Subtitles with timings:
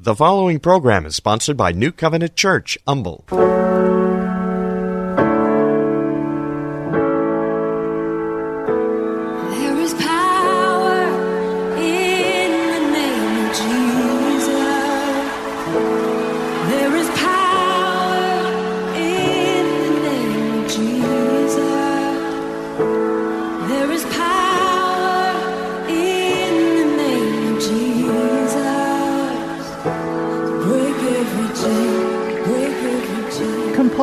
[0.00, 3.24] The following program is sponsored by New Covenant Church, Humble.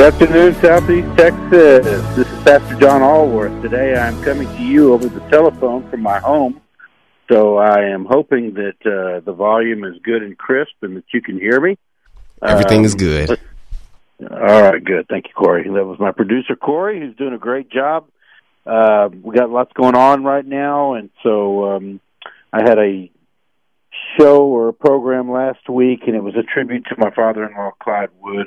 [0.00, 2.16] Good afternoon, Southeast Texas.
[2.16, 3.60] This is Pastor John Allworth.
[3.60, 6.58] Today I'm coming to you over the telephone from my home.
[7.30, 11.20] So I am hoping that uh, the volume is good and crisp and that you
[11.20, 11.76] can hear me.
[12.42, 13.38] Everything is Um, good.
[14.22, 15.06] All right, good.
[15.10, 15.64] Thank you, Corey.
[15.64, 18.06] That was my producer, Corey, who's doing a great job.
[18.64, 22.00] Uh, we got lots going on right now, and so um,
[22.54, 23.10] I had a
[24.18, 28.08] show or a program last week, and it was a tribute to my father-in-law, Clyde
[28.18, 28.46] Wood,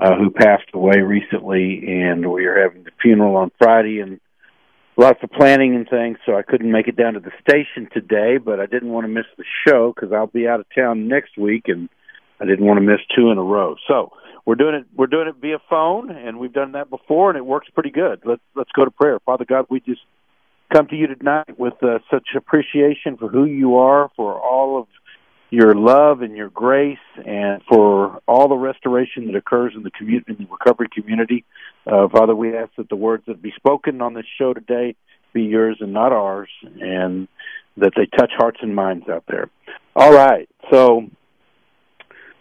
[0.00, 4.20] uh, who passed away recently, and we are having the funeral on Friday, and
[4.96, 6.18] lots of planning and things.
[6.24, 9.08] So I couldn't make it down to the station today, but I didn't want to
[9.08, 11.88] miss the show because I'll be out of town next week, and
[12.40, 13.76] I didn't want to miss two in a row.
[13.88, 14.12] So
[14.44, 14.86] we're doing it.
[14.96, 18.20] We're doing it via phone, and we've done that before, and it works pretty good.
[18.24, 19.18] Let's let's go to prayer.
[19.20, 20.00] Father God, we just
[20.72, 24.86] come to you tonight with uh, such appreciation for who you are, for all of
[25.50, 30.32] your love and your grace, and for all the restoration that occurs in the community,
[30.32, 31.44] in the recovery community.
[31.86, 34.94] Uh, Father, we ask that the words that be spoken on this show today
[35.32, 36.48] be yours and not ours,
[36.80, 37.28] and
[37.76, 39.48] that they touch hearts and minds out there.
[39.96, 41.08] All right, so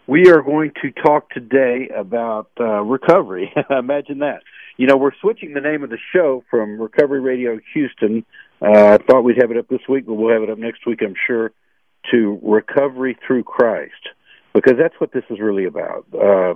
[0.06, 3.54] we are going to talk today about uh, recovery.
[3.70, 4.42] Imagine that.
[4.78, 8.26] You know, we're switching the name of the show from Recovery Radio Houston.
[8.62, 10.86] Uh, I thought we'd have it up this week, but we'll have it up next
[10.86, 11.52] week, I'm sure,
[12.12, 14.10] to Recovery Through Christ,
[14.54, 16.06] because that's what this is really about.
[16.14, 16.56] Uh,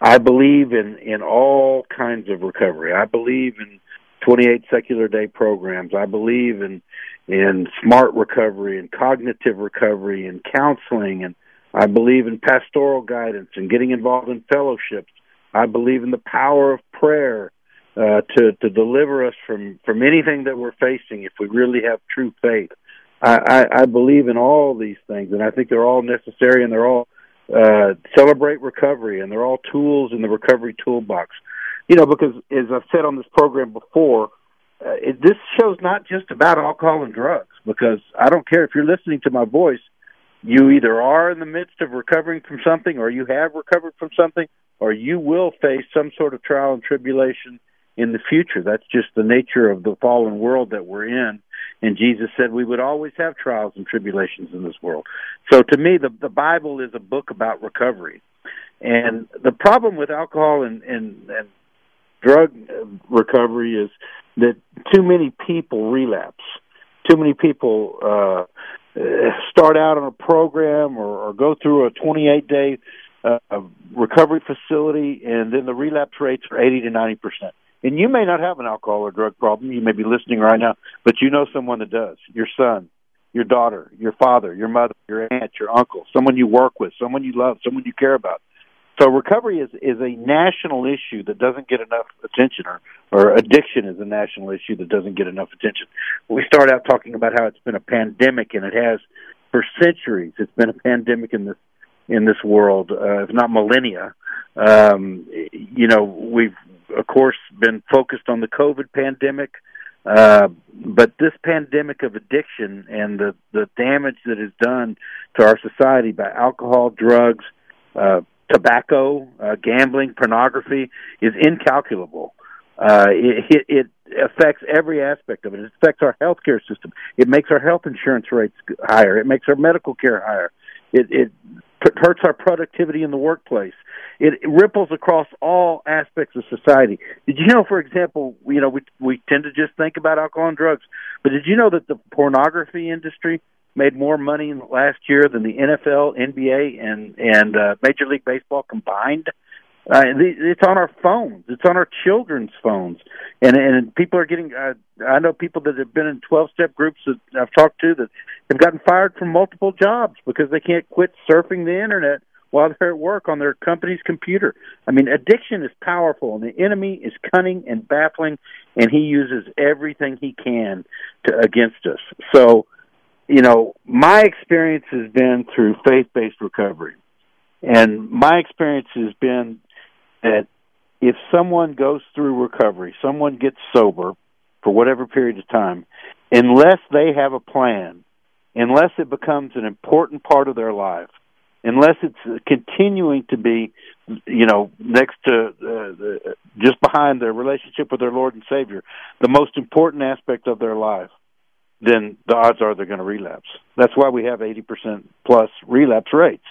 [0.00, 2.92] I believe in, in all kinds of recovery.
[2.92, 3.80] I believe in
[4.22, 5.94] 28 secular day programs.
[5.94, 6.82] I believe in
[7.28, 11.36] in smart recovery and cognitive recovery and counseling and
[11.74, 15.12] I believe in pastoral guidance and getting involved in fellowships.
[15.54, 17.50] I believe in the power of prayer
[17.96, 22.00] uh, to to deliver us from from anything that we're facing if we really have
[22.10, 22.70] true faith.
[23.22, 26.72] I, I, I believe in all these things, and I think they're all necessary, and
[26.72, 27.06] they're all
[27.54, 31.30] uh, celebrate recovery, and they're all tools in the recovery toolbox.
[31.88, 34.30] You know, because as I've said on this program before,
[34.84, 37.48] uh, it, this show's not just about alcohol and drugs.
[37.64, 39.80] Because I don't care if you're listening to my voice,
[40.42, 44.10] you either are in the midst of recovering from something, or you have recovered from
[44.16, 44.46] something,
[44.80, 47.60] or you will face some sort of trial and tribulation
[47.96, 48.62] in the future.
[48.62, 51.40] That's just the nature of the fallen world that we're in.
[51.80, 55.06] And Jesus said we would always have trials and tribulations in this world.
[55.50, 58.22] So to me, the the Bible is a book about recovery.
[58.80, 61.48] And the problem with alcohol and and, and
[62.22, 62.52] drug
[63.10, 63.90] recovery is
[64.36, 64.56] that
[64.94, 66.44] too many people relapse.
[67.10, 68.44] Too many people uh,
[69.50, 72.78] start out on a program or, or go through a 28 day
[73.24, 73.38] uh,
[73.94, 77.54] recovery facility, and then the relapse rates are 80 to 90 percent.
[77.82, 79.72] And you may not have an alcohol or drug problem.
[79.72, 82.16] You may be listening right now, but you know someone that does.
[82.32, 82.88] Your son,
[83.32, 87.24] your daughter, your father, your mother, your aunt, your uncle, someone you work with, someone
[87.24, 88.40] you love, someone you care about.
[89.00, 92.80] So recovery is is a national issue that doesn't get enough attention, or
[93.10, 95.86] or addiction is a national issue that doesn't get enough attention.
[96.28, 99.00] We start out talking about how it's been a pandemic, and it has
[99.50, 100.34] for centuries.
[100.38, 101.56] It's been a pandemic in this
[102.08, 104.14] in this world, uh, if not millennia.
[104.56, 106.54] Um, you know, we've
[106.96, 109.54] of course been focused on the COVID pandemic,
[110.04, 114.96] Uh, but this pandemic of addiction and the the damage that is done
[115.36, 117.44] to our society by alcohol, drugs,
[117.94, 118.20] uh,
[118.52, 120.90] tobacco, uh, gambling, pornography
[121.20, 122.34] is incalculable.
[122.78, 123.86] Uh, it, it,
[124.22, 125.60] affects every aspect of it.
[125.60, 126.92] It affects our healthcare system.
[127.16, 129.16] It makes our health insurance rates higher.
[129.18, 130.52] It makes our medical care higher.
[130.92, 131.32] It, it
[131.96, 133.74] hurts our productivity in the workplace.
[134.20, 136.98] It, it ripples across all aspects of society.
[137.26, 140.48] Did you know, for example, you know, we we tend to just think about alcohol
[140.48, 140.82] and drugs,
[141.22, 143.40] but did you know that the pornography industry
[143.74, 148.62] made more money last year than the NFL, NBA, and and uh, Major League Baseball
[148.62, 149.28] combined?
[149.28, 149.32] Uh,
[149.86, 151.44] it's on our phones.
[151.48, 152.98] It's on our children's phones,
[153.40, 154.52] and and people are getting.
[154.54, 154.74] Uh,
[155.04, 158.08] I know people that have been in twelve step groups that I've talked to that
[158.50, 162.90] have gotten fired from multiple jobs because they can't quit surfing the internet while they're
[162.90, 164.54] at work on their company's computer.
[164.86, 168.38] I mean, addiction is powerful, and the enemy is cunning and baffling,
[168.76, 170.84] and he uses everything he can
[171.26, 171.98] to against us.
[172.34, 172.66] So,
[173.26, 176.94] you know, my experience has been through faith based recovery.
[177.62, 179.60] And my experience has been
[180.22, 180.46] that
[181.00, 184.12] if someone goes through recovery, someone gets sober
[184.62, 185.84] for whatever period of time,
[186.30, 188.04] unless they have a plan,
[188.54, 191.08] unless it becomes an important part of their life,
[191.64, 193.72] unless it's continuing to be,
[194.26, 198.82] you know, next to uh, just behind their relationship with their Lord and Savior,
[199.20, 201.10] the most important aspect of their life,
[201.80, 203.48] then the odds are they're going to relapse.
[203.76, 206.44] That's why we have 80% plus relapse rates.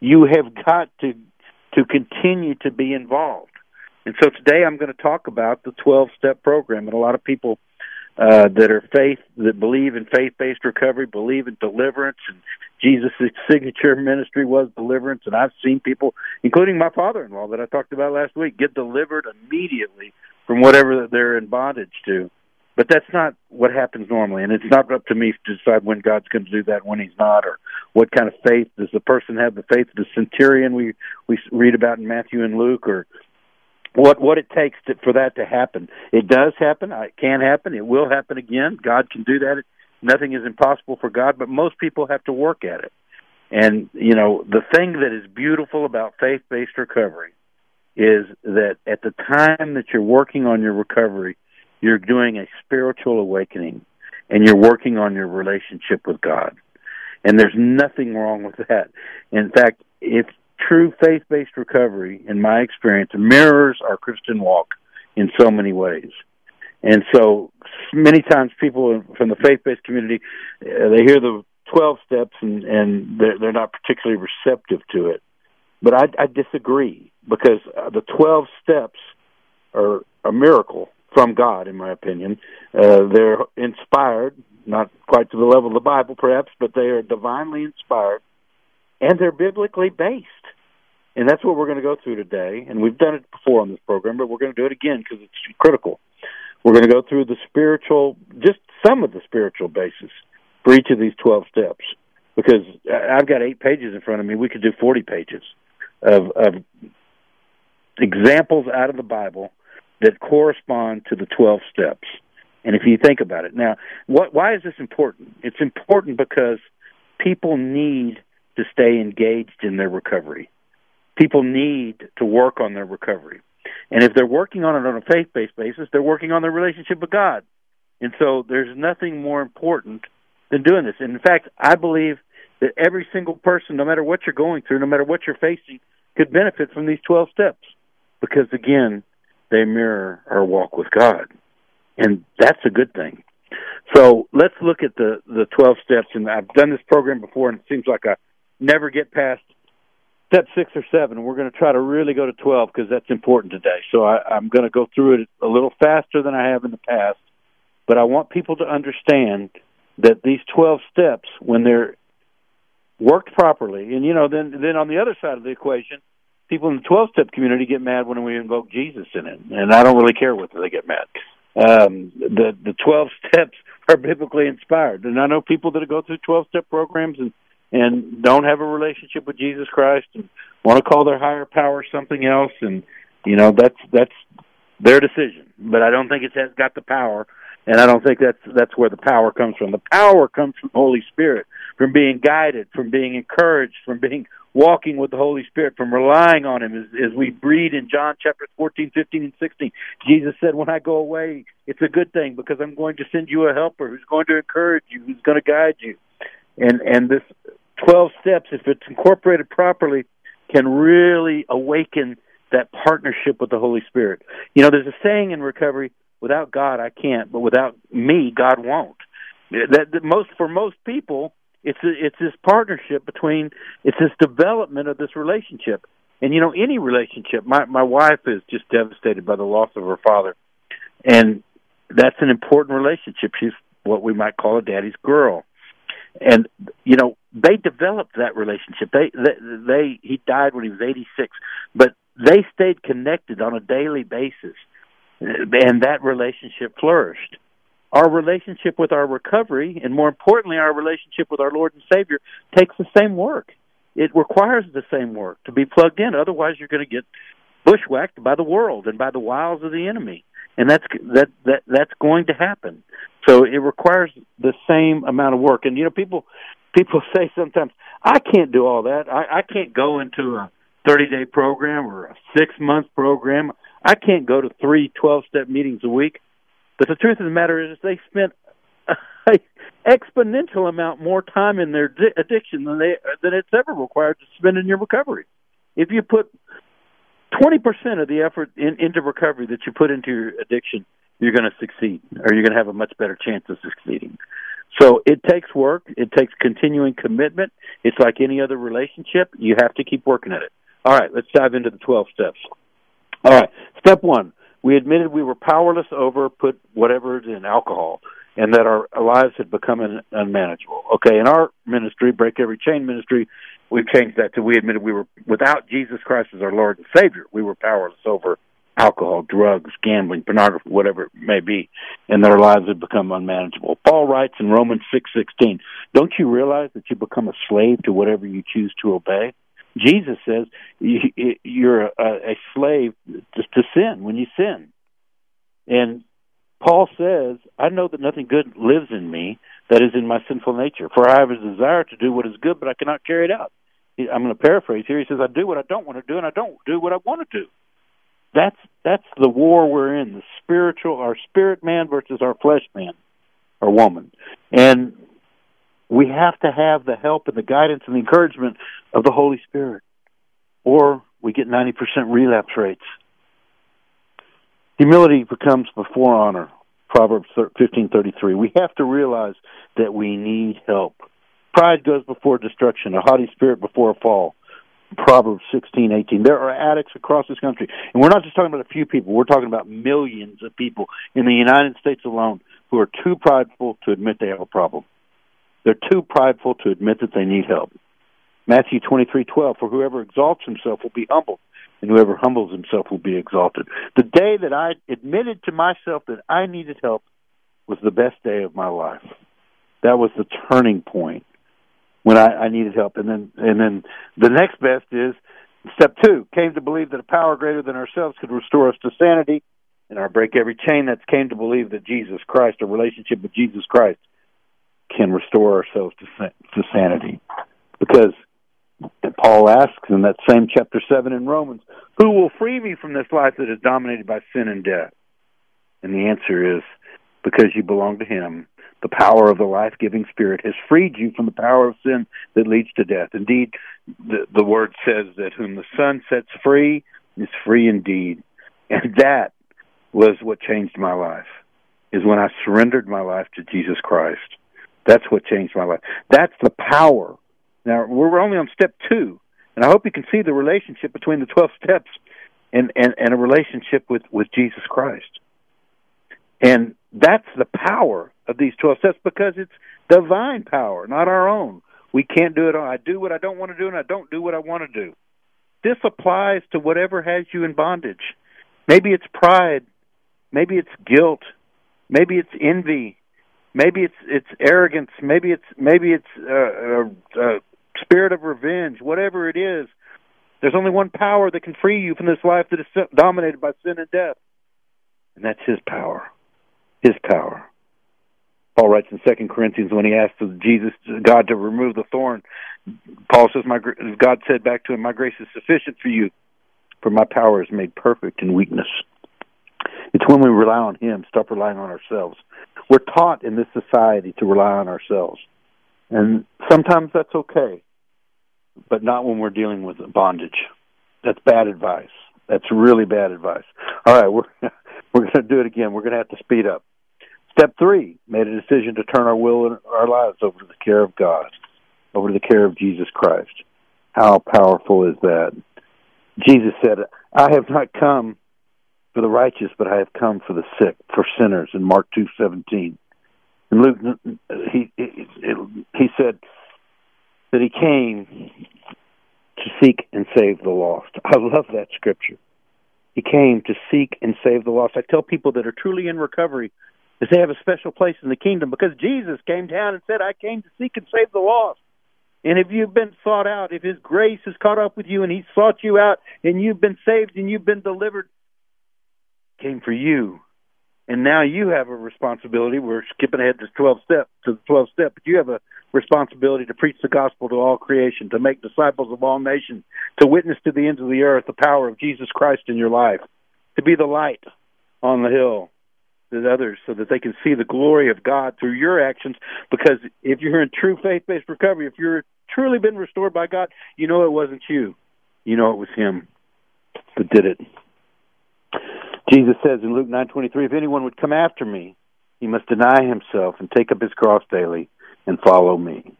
[0.00, 1.14] You have got to
[1.78, 3.52] to continue to be involved.
[4.04, 6.88] And so today I'm going to talk about the 12 step program.
[6.88, 7.58] And a lot of people
[8.16, 12.18] uh, that are faith, that believe in faith based recovery, believe in deliverance.
[12.28, 12.38] And
[12.82, 15.22] Jesus' signature ministry was deliverance.
[15.26, 18.56] And I've seen people, including my father in law that I talked about last week,
[18.56, 20.12] get delivered immediately
[20.46, 22.30] from whatever they're in bondage to.
[22.78, 25.98] But that's not what happens normally, and it's not up to me to decide when
[25.98, 27.58] God's going to do that, when He's not, or
[27.92, 29.56] what kind of faith does the person have?
[29.56, 30.94] The faith of the centurion we
[31.26, 33.08] we read about in Matthew and Luke, or
[33.96, 35.88] what what it takes to, for that to happen.
[36.12, 36.92] It does happen.
[36.92, 37.74] It can happen.
[37.74, 38.78] It will happen again.
[38.80, 39.64] God can do that.
[40.00, 42.92] Nothing is impossible for God, but most people have to work at it.
[43.50, 47.32] And you know, the thing that is beautiful about faith-based recovery
[47.96, 51.36] is that at the time that you're working on your recovery
[51.80, 53.84] you're doing a spiritual awakening
[54.30, 56.56] and you're working on your relationship with God.
[57.24, 58.90] And there's nothing wrong with that.
[59.32, 64.74] In fact, it's true faith based recovery, in my experience, mirrors our Christian walk
[65.16, 66.10] in so many ways.
[66.82, 67.50] And so
[67.92, 70.20] many times people from the faith based community,
[70.62, 71.42] uh, they hear the
[71.74, 75.22] 12 steps and, and they're, they're not particularly receptive to it.
[75.82, 78.98] But I, I disagree because uh, the 12 steps
[79.74, 82.38] are a miracle from God, in my opinion.
[82.72, 87.02] Uh, they're inspired, not quite to the level of the Bible, perhaps, but they are
[87.02, 88.22] divinely inspired,
[89.00, 90.26] and they're biblically based.
[91.16, 92.64] And that's what we're going to go through today.
[92.68, 94.98] And we've done it before on this program, but we're going to do it again
[94.98, 95.98] because it's critical.
[96.62, 100.10] We're going to go through the spiritual, just some of the spiritual basis
[100.62, 101.84] for each of these 12 steps.
[102.36, 104.36] Because I've got eight pages in front of me.
[104.36, 105.42] We could do 40 pages
[106.00, 106.62] of, of
[107.98, 109.50] examples out of the Bible
[110.00, 112.06] that correspond to the 12 steps.
[112.64, 115.36] And if you think about it, now, what, why is this important?
[115.42, 116.58] It's important because
[117.18, 118.18] people need
[118.56, 120.50] to stay engaged in their recovery.
[121.16, 123.40] People need to work on their recovery.
[123.90, 126.50] And if they're working on it on a faith based basis, they're working on their
[126.50, 127.44] relationship with God.
[128.00, 130.02] And so there's nothing more important
[130.50, 130.94] than doing this.
[131.00, 132.18] And in fact, I believe
[132.60, 135.80] that every single person, no matter what you're going through, no matter what you're facing,
[136.16, 137.62] could benefit from these 12 steps.
[138.20, 139.02] Because again,
[139.50, 141.26] they mirror our walk with God.
[141.96, 143.22] And that's a good thing.
[143.94, 146.08] So let's look at the, the 12 steps.
[146.14, 148.14] And I've done this program before, and it seems like I
[148.60, 149.42] never get past
[150.28, 151.22] step six or seven.
[151.22, 153.80] We're going to try to really go to 12 because that's important today.
[153.90, 156.70] So I, I'm going to go through it a little faster than I have in
[156.70, 157.18] the past.
[157.86, 159.50] But I want people to understand
[159.98, 161.96] that these 12 steps, when they're
[163.00, 165.98] worked properly, and you know, then then on the other side of the equation,
[166.48, 169.72] people in the 12 step community get mad when we invoke Jesus in it, and
[169.72, 171.06] I don't really care whether they get mad.
[171.56, 173.56] Um, the the 12 steps
[173.88, 177.32] are biblically inspired, and I know people that go through 12 step programs and
[177.70, 180.28] and don't have a relationship with Jesus Christ and
[180.64, 182.82] want to call their higher power something else, and
[183.24, 184.12] you know that's that's
[184.80, 185.52] their decision.
[185.58, 187.26] But I don't think it's has got the power,
[187.66, 189.72] and I don't think that's that's where the power comes from.
[189.72, 194.26] The power comes from Holy Spirit, from being guided, from being encouraged, from being
[194.58, 196.76] walking with the Holy Spirit, from relying on Him.
[196.76, 199.70] As, as we read in John chapters 14, 15, and 16,
[200.06, 203.28] Jesus said, When I go away, it's a good thing because I'm going to send
[203.28, 205.96] you a helper who's going to encourage you, who's going to guide you.
[206.56, 207.22] And, and this
[207.86, 210.06] 12 steps, if it's incorporated properly,
[210.52, 212.16] can really awaken
[212.50, 214.22] that partnership with the Holy Spirit.
[214.54, 218.58] You know, there's a saying in recovery, without God I can't, but without me God
[218.58, 218.96] won't.
[219.52, 221.32] That, that most for most people,
[221.64, 223.50] it's a, it's this partnership between
[223.84, 225.84] it's this development of this relationship.
[226.20, 227.44] And you know, any relationship.
[227.44, 230.34] My my wife is just devastated by the loss of her father,
[231.04, 231.42] and
[231.88, 233.32] that's an important relationship.
[233.38, 233.52] She's
[233.84, 235.44] what we might call a daddy's girl,
[236.20, 236.48] and
[236.84, 238.90] you know they developed that relationship.
[238.92, 239.34] They they,
[239.66, 241.36] they he died when he was eighty six,
[241.74, 244.56] but they stayed connected on a daily basis,
[245.20, 247.36] and that relationship flourished
[247.92, 252.18] our relationship with our recovery, and more importantly, our relationship with our Lord and Savior,
[252.56, 253.52] takes the same work.
[253.96, 256.14] It requires the same work to be plugged in.
[256.14, 257.04] Otherwise, you're going to get
[257.64, 260.24] bushwhacked by the world and by the wiles of the enemy,
[260.56, 262.82] and that's that that that's going to happen.
[263.26, 265.64] So it requires the same amount of work.
[265.64, 266.26] And you know, people
[266.76, 269.04] people say sometimes, "I can't do all that.
[269.10, 270.50] I, I can't go into a
[270.86, 273.52] 30 day program or a six month program.
[273.82, 276.20] I can't go to three 12 step meetings a week."
[276.78, 278.32] But the truth of the matter is, they spent
[278.86, 279.38] an
[279.86, 284.26] exponential amount more time in their di- addiction than they than it's ever required to
[284.38, 285.26] spend in your recovery.
[285.76, 286.30] If you put
[287.40, 290.86] twenty percent of the effort in, into recovery that you put into your addiction,
[291.18, 294.16] you're going to succeed, or you're going to have a much better chance of succeeding.
[294.80, 295.82] So it takes work.
[295.96, 297.52] It takes continuing commitment.
[297.82, 299.34] It's like any other relationship.
[299.36, 300.52] You have to keep working at it.
[300.84, 302.38] All right, let's dive into the 12 steps.
[303.24, 308.00] All right, step one we admitted we were powerless over put whatever in alcohol
[308.36, 310.84] and that our lives had become un- unmanageable.
[310.94, 313.28] Okay, in our ministry, Break Every Chain ministry,
[313.68, 316.86] we've changed that to we admitted we were without Jesus Christ as our Lord and
[316.96, 318.38] Savior, we were powerless over
[318.76, 321.68] alcohol, drugs, gambling, pornography, whatever it may be,
[322.08, 323.76] and that our lives had become unmanageable.
[323.84, 325.58] Paul writes in Romans six sixteen,
[325.94, 329.32] "Don't you realize that you become a slave to whatever you choose to obey?"
[329.78, 330.46] Jesus says
[330.80, 334.68] you're a, slave to, to sin when you sin.
[335.66, 336.04] And
[336.60, 339.38] Paul says, I know that nothing good lives in me
[339.70, 342.36] that is in my sinful nature, for I have a desire to do what is
[342.40, 343.52] good, but I cannot carry it out.
[343.98, 344.98] I'm going to paraphrase here.
[344.98, 346.92] He says, I do what I don't want to do, and I don't do what
[346.92, 347.46] I want to do.
[348.34, 352.92] That's that's the war we're in, the spiritual, our spirit man versus our flesh man
[353.60, 354.12] or woman.
[354.52, 354.94] And
[355.88, 358.56] we have to have the help and the guidance and the encouragement
[358.92, 359.82] of the Holy Spirit,
[360.64, 361.74] or we get 90%
[362.08, 362.84] relapse rates.
[364.78, 366.48] Humility becomes before honor.
[366.88, 368.34] Proverbs 15:33.
[368.34, 369.34] We have to realize
[369.76, 370.94] that we need help.
[371.54, 374.34] Pride goes before destruction, a haughty spirit before a fall.
[374.96, 376.22] Proverbs 16:18.
[376.22, 379.12] There are addicts across this country, and we're not just talking about a few people.
[379.12, 382.40] We're talking about millions of people in the United States alone
[382.70, 384.84] who are too prideful to admit they have a problem.
[385.64, 387.72] They're too prideful to admit that they need help.
[388.46, 389.56] Matthew twenty three twelve.
[389.58, 391.40] For whoever exalts himself will be humbled,
[391.80, 393.68] and whoever humbles himself will be exalted.
[393.96, 397.02] The day that I admitted to myself that I needed help
[397.66, 399.02] was the best day of my life.
[399.82, 401.26] That was the turning point
[402.02, 402.96] when I, I needed help.
[402.96, 403.82] And then, and then
[404.16, 405.14] the next best is
[405.74, 408.90] step two: came to believe that a power greater than ourselves could restore us to
[408.98, 409.42] sanity.
[409.90, 413.32] And our break every chain that's came to believe that Jesus Christ, a relationship with
[413.32, 413.98] Jesus Christ,
[414.94, 417.20] can restore ourselves to, to sanity.
[417.78, 418.14] Because
[419.22, 421.62] Paul asks in that same chapter 7 in Romans,
[421.98, 424.92] Who will free me from this life that is dominated by sin and death?
[425.82, 426.62] And the answer is,
[427.24, 428.46] Because you belong to Him.
[428.80, 432.06] The power of the life giving Spirit has freed you from the power of sin
[432.34, 433.08] that leads to death.
[433.12, 433.54] Indeed,
[433.86, 436.84] the, the Word says that whom the Son sets free
[437.16, 438.22] is free indeed.
[438.70, 439.32] And that
[439.92, 441.26] was what changed my life,
[441.90, 444.36] is when I surrendered my life to Jesus Christ.
[444.88, 445.80] That's what changed my life.
[446.10, 447.16] That's the power.
[447.66, 449.20] Now we're only on step two,
[449.54, 451.90] and I hope you can see the relationship between the twelve steps
[452.54, 455.20] and and, and a relationship with with Jesus Christ.
[456.40, 459.52] And that's the power of these twelve steps because it's
[459.90, 461.60] divine power, not our own.
[461.92, 462.64] We can't do it all.
[462.64, 464.62] I do what I don't want to do, and I don't do what I want
[464.62, 464.94] to do.
[465.62, 468.14] This applies to whatever has you in bondage.
[468.66, 469.66] Maybe it's pride.
[470.32, 471.20] Maybe it's guilt.
[471.90, 472.96] Maybe it's envy.
[473.54, 474.90] Maybe it's it's arrogance.
[475.02, 477.38] Maybe it's maybe it's a uh, uh, uh,
[477.80, 478.80] spirit of revenge.
[478.80, 479.68] Whatever it is,
[480.40, 483.52] there's only one power that can free you from this life that is dominated by
[483.64, 484.16] sin and death,
[485.16, 486.08] and that's His power.
[486.82, 487.44] His power.
[488.56, 490.72] Paul writes in Second Corinthians when he asked Jesus,
[491.04, 492.22] God, to remove the thorn.
[493.10, 496.10] Paul says, "My God said back to him, My grace is sufficient for you,
[496.82, 498.66] for my power is made perfect in weakness."
[499.94, 502.16] It's when we rely on Him, stop relying on ourselves.
[502.68, 505.18] We're taught in this society to rely on ourselves,
[505.90, 507.62] and sometimes that's okay,
[508.68, 510.36] but not when we're dealing with bondage.
[511.02, 511.88] That's bad advice.
[512.28, 513.44] That's really bad advice.
[513.86, 514.24] All right, we're
[514.92, 515.72] we're going to do it again.
[515.72, 516.62] We're going to have to speed up.
[517.32, 520.54] Step three: made a decision to turn our will and our lives over to the
[520.62, 521.26] care of God,
[521.94, 523.30] over to the care of Jesus Christ.
[523.92, 525.32] How powerful is that?
[526.26, 526.78] Jesus said,
[527.14, 528.16] "I have not come
[528.98, 532.08] for the righteous, but I have come for the sick, for sinners." In Mark two
[532.18, 532.78] seventeen,
[533.48, 534.00] and Luke
[534.50, 536.18] he he, said
[537.30, 538.28] that he came
[539.36, 540.90] to seek and save the lost.
[541.04, 542.16] I love that scripture.
[542.96, 544.76] He came to seek and save the lost.
[544.76, 546.50] I tell people that are truly in recovery
[546.98, 550.00] that they have a special place in the kingdom because Jesus came down and said,
[550.02, 551.60] I came to seek and save the lost.
[552.24, 555.12] And if you've been sought out, if His grace has caught up with you and
[555.12, 558.08] He sought you out and you've been saved and you've been delivered,
[559.38, 560.20] came for you.
[560.86, 562.58] And now you have a responsibility.
[562.58, 565.40] We're skipping ahead to twelve step to the twelve step, but you have a
[565.72, 569.64] responsibility to preach the gospel to all creation, to make disciples of all nations,
[570.00, 572.70] to witness to the ends of the earth the power of Jesus Christ in your
[572.70, 573.00] life,
[573.56, 574.24] to be the light
[574.82, 575.50] on the hill
[576.10, 579.16] to others so that they can see the glory of God through your actions.
[579.50, 582.02] Because if you're in true faith based recovery, if you're
[582.34, 584.74] truly been restored by God, you know it wasn't you.
[585.24, 586.08] You know it was Him
[586.96, 587.40] that did it.
[589.10, 591.76] Jesus says in Luke 9:23, "If anyone would come after me,
[592.20, 594.68] he must deny himself and take up his cross daily
[595.06, 595.92] and follow me."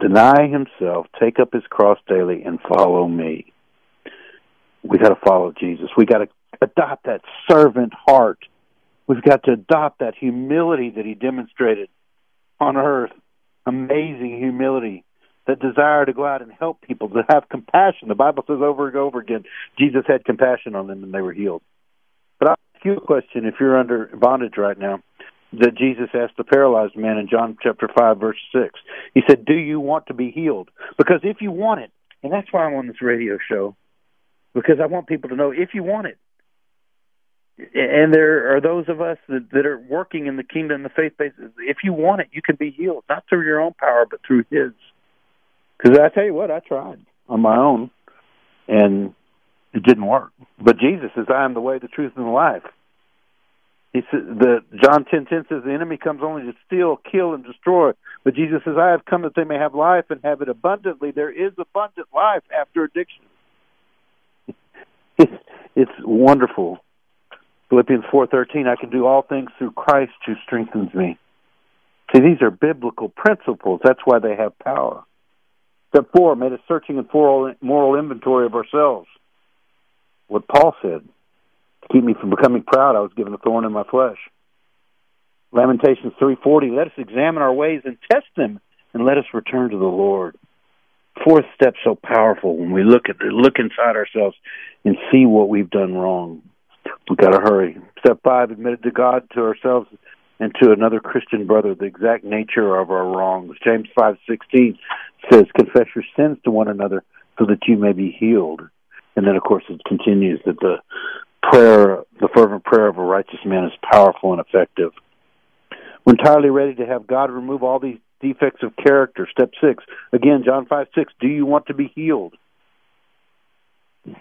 [0.00, 3.52] Deny himself, take up his cross daily and follow me.
[4.82, 5.88] We got to follow Jesus.
[5.96, 6.28] We got to
[6.60, 8.38] adopt that servant heart.
[9.06, 11.88] We've got to adopt that humility that he demonstrated
[12.60, 13.12] on earth.
[13.66, 15.04] Amazing humility.
[15.46, 18.08] That desire to go out and help people, to have compassion.
[18.08, 19.44] The Bible says over and over again,
[19.78, 21.62] Jesus had compassion on them and they were healed.
[22.38, 25.00] But I'll ask you a question if you're under bondage right now
[25.52, 28.74] that Jesus asked the paralyzed man in John chapter 5 verse 6.
[29.14, 31.90] He said, "Do you want to be healed?" Because if you want it,
[32.22, 33.76] and that's why I'm on this radio show,
[34.54, 36.18] because I want people to know if you want it.
[37.56, 41.12] And there are those of us that, that are working in the kingdom, the faith
[41.16, 41.52] basis.
[41.58, 44.44] If you want it, you can be healed, not through your own power, but through
[44.50, 44.72] His.
[45.78, 47.90] Because I tell you what, I tried on my own,
[48.66, 49.14] and
[49.74, 50.30] it didn't work.
[50.58, 52.62] But Jesus says, "I am the way, the truth, and the life."
[53.92, 57.44] He says, "The John ten ten says the enemy comes only to steal, kill, and
[57.44, 60.48] destroy." But Jesus says, "I have come that they may have life and have it
[60.48, 63.24] abundantly." There is abundant life after addiction.
[65.18, 65.32] It's,
[65.74, 66.78] it's wonderful.
[67.68, 68.68] Philippians four thirteen.
[68.68, 71.18] I can do all things through Christ who strengthens me.
[72.14, 73.80] See, these are biblical principles.
[73.82, 75.02] That's why they have power.
[75.88, 77.08] Step four made a searching and
[77.60, 79.08] moral inventory of ourselves
[80.28, 81.02] what Paul said.
[81.82, 84.18] To keep me from becoming proud, I was given a thorn in my flesh.
[85.52, 88.60] Lamentations 3:40, let us examine our ways and test them
[88.92, 90.36] and let us return to the Lord.
[91.22, 94.36] Fourth step so powerful when we look at look inside ourselves
[94.84, 96.42] and see what we've done wrong.
[97.08, 97.78] We've got to hurry.
[98.00, 99.88] Step 5, admit to God, to ourselves
[100.40, 103.56] and to another Christian brother the exact nature of our wrongs.
[103.62, 104.78] James 5:16
[105.30, 107.04] says, "Confess your sins to one another
[107.38, 108.68] so that you may be healed."
[109.16, 110.76] And then, of course, it continues that the
[111.42, 114.92] prayer, the fervent prayer of a righteous man is powerful and effective.
[116.04, 119.28] We're entirely ready to have God remove all these defects of character.
[119.30, 122.34] Step six, again, John 5 6, do you want to be healed?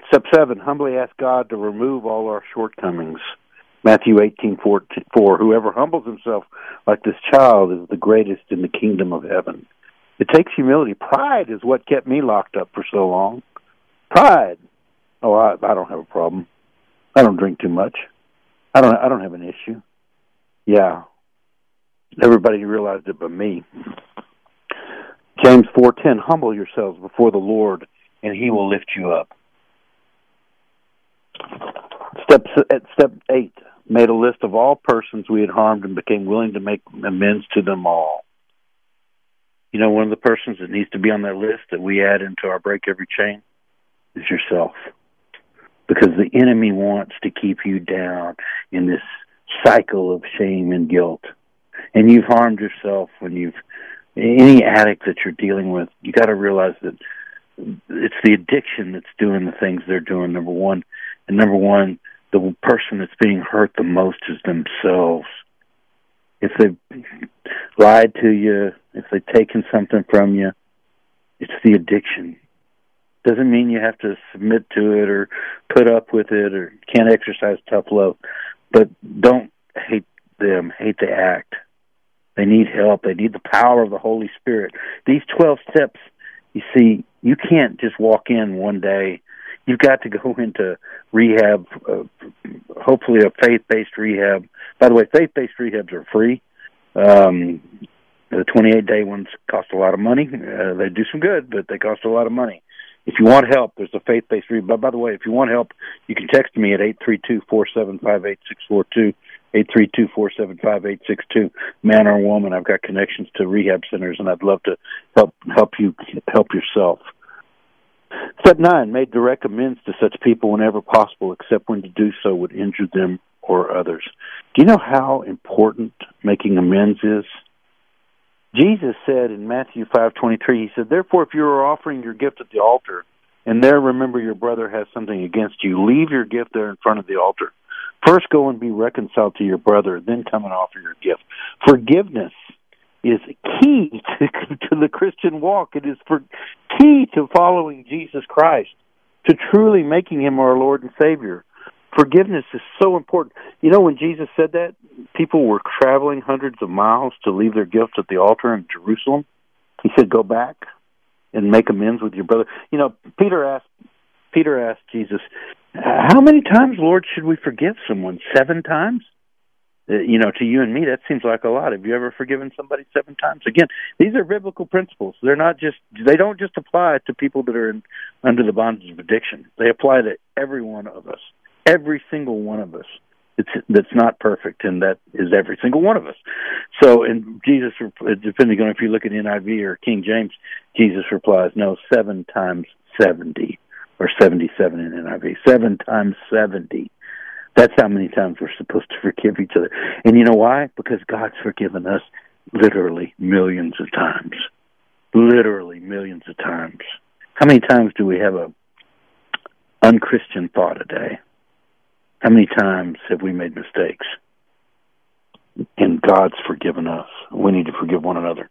[0.08, 3.20] Step seven, humbly ask God to remove all our shortcomings.
[3.84, 4.86] Matthew eighteen four,
[5.38, 6.46] whoever humbles himself
[6.88, 9.66] like this child is the greatest in the kingdom of heaven.
[10.20, 10.94] It takes humility.
[10.94, 13.44] Pride is what kept me locked up for so long.
[14.10, 14.58] Pride.
[15.24, 16.48] Oh, I, I don't have a problem.
[17.16, 17.98] I don't drink too much.
[18.74, 18.96] I don't.
[18.96, 19.82] I don't have an issue.
[20.66, 21.04] Yeah,
[22.22, 23.64] everybody realized it but me.
[25.44, 26.18] James four ten.
[26.18, 27.88] Humble yourselves before the Lord,
[28.22, 29.30] and He will lift you up.
[32.24, 33.54] Step at step eight.
[33.88, 37.46] Made a list of all persons we had harmed and became willing to make amends
[37.54, 38.26] to them all.
[39.72, 42.04] You know, one of the persons that needs to be on that list that we
[42.04, 43.42] add into our break every chain
[44.16, 44.72] is yourself
[45.88, 48.36] because the enemy wants to keep you down
[48.72, 49.02] in this
[49.64, 51.24] cycle of shame and guilt.
[51.94, 53.56] And you've harmed yourself when you've
[54.16, 56.96] any addict that you're dealing with, you got to realize that
[57.58, 60.34] it's the addiction that's doing the things they're doing.
[60.34, 60.84] Number one,
[61.28, 62.00] and number one,
[62.32, 65.28] the person that's being hurt the most is themselves.
[66.42, 66.78] if they've
[67.78, 70.52] lied to you, if they've taken something from you,
[71.40, 72.38] it's the addiction.
[73.26, 75.30] Doesn't mean you have to submit to it or
[75.74, 78.18] put up with it or can't exercise tough love,
[78.72, 78.90] but
[79.22, 80.06] don't hate
[80.40, 81.56] them, hate the act.
[82.36, 83.04] They need help.
[83.04, 84.74] They need the power of the Holy Spirit.
[85.06, 86.00] These 12 steps,
[86.54, 89.22] you see, you can't just walk in one day.
[89.66, 90.78] You've got to go into
[91.12, 92.04] rehab, uh,
[92.82, 94.48] hopefully a faith-based rehab.
[94.80, 96.42] By the way, faith-based rehabs are free.
[96.96, 97.62] Um,
[98.30, 100.28] the 28-day ones cost a lot of money.
[100.28, 102.64] Uh, they do some good, but they cost a lot of money.
[103.06, 104.68] If you want help, there's a faith-based rehab.
[104.68, 105.72] But by the way, if you want help,
[106.08, 109.14] you can text me at eight three two four seven five eight six four two
[109.54, 111.52] eight three two four seven five eight six two.
[111.84, 114.78] Man or woman, I've got connections to rehab centers, and I'd love to
[115.16, 115.96] help help you
[116.28, 117.00] help yourself.
[118.40, 122.34] Step nine: made direct amends to such people whenever possible, except when to do so
[122.34, 124.04] would injure them or others.
[124.56, 127.26] Do you know how important making amends is?
[128.56, 132.14] Jesus said in Matthew five twenty three, he said, Therefore if you are offering your
[132.14, 133.06] gift at the altar,
[133.46, 137.00] and there remember your brother has something against you, leave your gift there in front
[137.00, 137.52] of the altar.
[138.06, 141.24] First go and be reconciled to your brother, then come and offer your gift.
[141.68, 142.34] Forgiveness
[143.04, 143.20] is
[143.62, 143.90] key
[144.20, 144.28] to,
[144.70, 145.76] to the Christian walk.
[145.76, 146.24] It is for
[146.80, 148.70] key to following Jesus Christ,
[149.28, 151.44] to truly making him our Lord and Savior.
[151.96, 153.36] Forgiveness is so important.
[153.62, 154.76] You know, when Jesus said that,
[155.16, 159.26] people were traveling hundreds of miles to leave their gifts at the altar in Jerusalem.
[159.82, 160.56] He said, "Go back
[161.34, 163.68] and make amends with your brother." You know, Peter asked
[164.32, 165.22] Peter asked Jesus,
[165.74, 168.20] "How many times, Lord, should we forgive someone?
[168.36, 169.04] Seven times?"
[169.90, 171.74] Uh, you know, to you and me, that seems like a lot.
[171.74, 173.42] Have you ever forgiven somebody seven times?
[173.46, 173.68] Again,
[174.00, 175.16] these are biblical principles.
[175.22, 177.84] They're not just they don't just apply to people that are in,
[178.24, 179.48] under the bondage of addiction.
[179.58, 181.20] They apply to every one of us,
[181.66, 182.86] every single one of us.
[183.36, 186.16] It's that's not perfect, and that is every single one of us.
[186.82, 187.74] So, and Jesus,
[188.22, 190.32] depending on if you look at NIV or King James,
[190.78, 192.68] Jesus replies, "No, seven times
[193.02, 193.58] seventy,
[194.00, 195.38] or seventy-seven in NIV.
[195.48, 196.92] Seven times seventy."
[197.56, 199.70] That's how many times we're supposed to forgive each other.
[200.06, 200.70] And you know why?
[200.76, 202.02] Because God's forgiven us
[202.52, 204.34] literally millions of times.
[205.14, 206.82] Literally millions of times.
[207.36, 208.52] How many times do we have a
[209.82, 211.20] unchristian thought a day?
[212.24, 214.08] How many times have we made mistakes?
[215.78, 217.08] And God's forgiven us.
[217.34, 218.50] We need to forgive one another.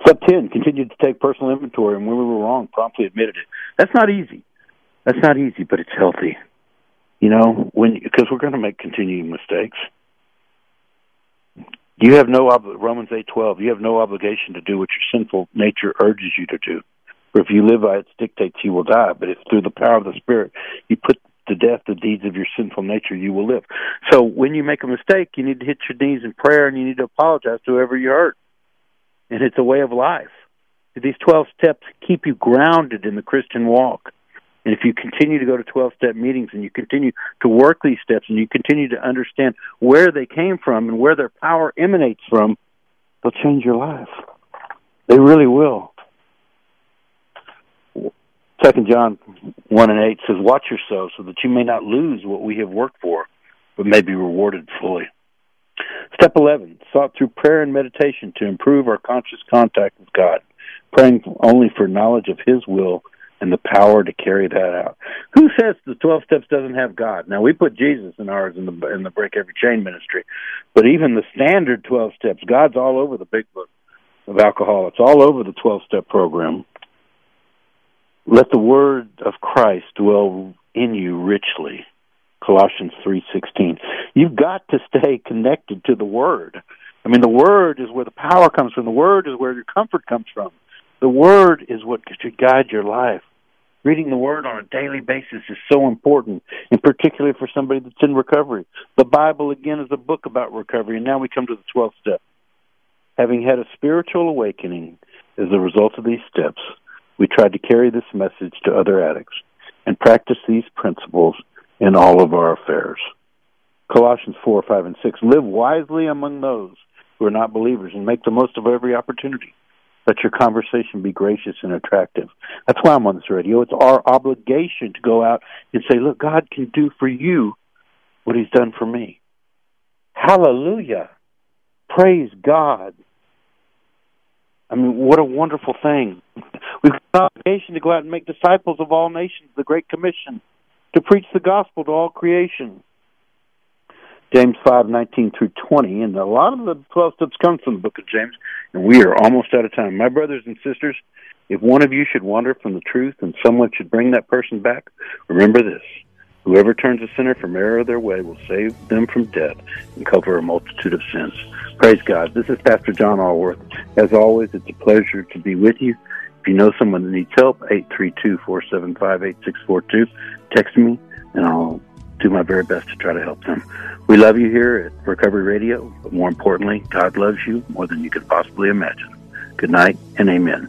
[0.00, 3.46] Step 10, continue to take personal inventory and when we were wrong, promptly admitted it.
[3.76, 4.42] That's not easy.
[5.04, 6.38] That's not easy, but it's healthy.
[7.20, 9.76] You know, when because we're going to make continuing mistakes.
[11.98, 13.60] You have no ob- Romans eight twelve.
[13.60, 16.82] You have no obligation to do what your sinful nature urges you to do.
[17.32, 19.12] For if you live by its dictates, you will die.
[19.18, 20.52] But if through the power of the Spirit
[20.88, 23.64] you put to death the deeds of your sinful nature, you will live.
[24.10, 26.78] So when you make a mistake, you need to hit your knees in prayer and
[26.78, 28.36] you need to apologize to whoever you hurt.
[29.30, 30.28] And it's a way of life.
[30.94, 34.12] These 12 steps keep you grounded in the Christian walk.
[34.64, 37.78] And if you continue to go to 12 step meetings and you continue to work
[37.84, 41.72] these steps and you continue to understand where they came from and where their power
[41.78, 42.56] emanates from,
[43.22, 44.08] they'll change your life.
[45.06, 45.92] They really will.
[48.64, 49.18] Second John
[49.68, 52.68] one and eight says, "Watch yourselves, so that you may not lose what we have
[52.68, 53.26] worked for,
[53.76, 55.08] but may be rewarded fully."
[56.14, 60.40] Step eleven: sought through prayer and meditation to improve our conscious contact with God,
[60.92, 63.02] praying only for knowledge of His will
[63.40, 64.96] and the power to carry that out.
[65.34, 67.28] Who says the twelve steps doesn't have God?
[67.28, 70.24] Now we put Jesus in ours in the in the Break Every Chain ministry,
[70.74, 73.68] but even the standard twelve steps, God's all over the big book
[74.26, 74.88] of alcohol.
[74.88, 76.64] It's all over the twelve step program.
[78.28, 81.86] Let the word of Christ dwell in you richly.
[82.44, 83.78] Colossians 3:16.
[84.14, 86.60] You've got to stay connected to the word.
[87.04, 88.84] I mean the word is where the power comes from.
[88.84, 90.50] The word is where your comfort comes from.
[91.00, 93.22] The word is what should guide your life.
[93.84, 97.94] Reading the word on a daily basis is so important, and particularly for somebody that's
[98.02, 98.66] in recovery.
[98.96, 101.92] The Bible again is a book about recovery, and now we come to the 12th
[102.00, 102.20] step.
[103.16, 104.98] Having had a spiritual awakening
[105.38, 106.60] as a result of these steps,
[107.18, 109.36] we tried to carry this message to other addicts
[109.86, 111.34] and practice these principles
[111.80, 112.98] in all of our affairs.
[113.92, 115.20] Colossians 4, 5, and 6.
[115.22, 116.74] Live wisely among those
[117.18, 119.54] who are not believers and make the most of every opportunity.
[120.06, 122.28] Let your conversation be gracious and attractive.
[122.66, 123.62] That's why I'm on this radio.
[123.62, 127.54] It's our obligation to go out and say, look, God can do for you
[128.24, 129.20] what he's done for me.
[130.12, 131.10] Hallelujah.
[131.88, 132.94] Praise God.
[134.70, 136.22] I mean, what a wonderful thing.
[136.82, 139.88] We've got an obligation to go out and make disciples of all nations, the Great
[139.88, 140.40] Commission,
[140.94, 142.82] to preach the gospel to all creation.
[144.34, 147.80] James five nineteen through twenty, and a lot of the twelve steps come from the
[147.80, 148.34] book of James.
[148.74, 150.96] And we are almost out of time, my brothers and sisters.
[151.48, 154.60] If one of you should wander from the truth, and someone should bring that person
[154.60, 154.90] back,
[155.28, 155.82] remember this:
[156.46, 159.56] whoever turns a sinner from error of their way will save them from death
[159.96, 161.34] and cover a multitude of sins.
[161.78, 162.34] Praise God.
[162.34, 163.58] This is Pastor John Allworth.
[163.96, 165.96] As always, it's a pleasure to be with you.
[166.40, 170.08] If you know someone that needs help, 832-475-8642.
[170.52, 171.00] Text me,
[171.34, 171.80] and I'll
[172.20, 173.64] do my very best to try to help them.
[174.06, 178.04] We love you here at Recovery Radio, but more importantly, God loves you more than
[178.04, 179.12] you could possibly imagine.
[179.56, 180.68] Good night and amen.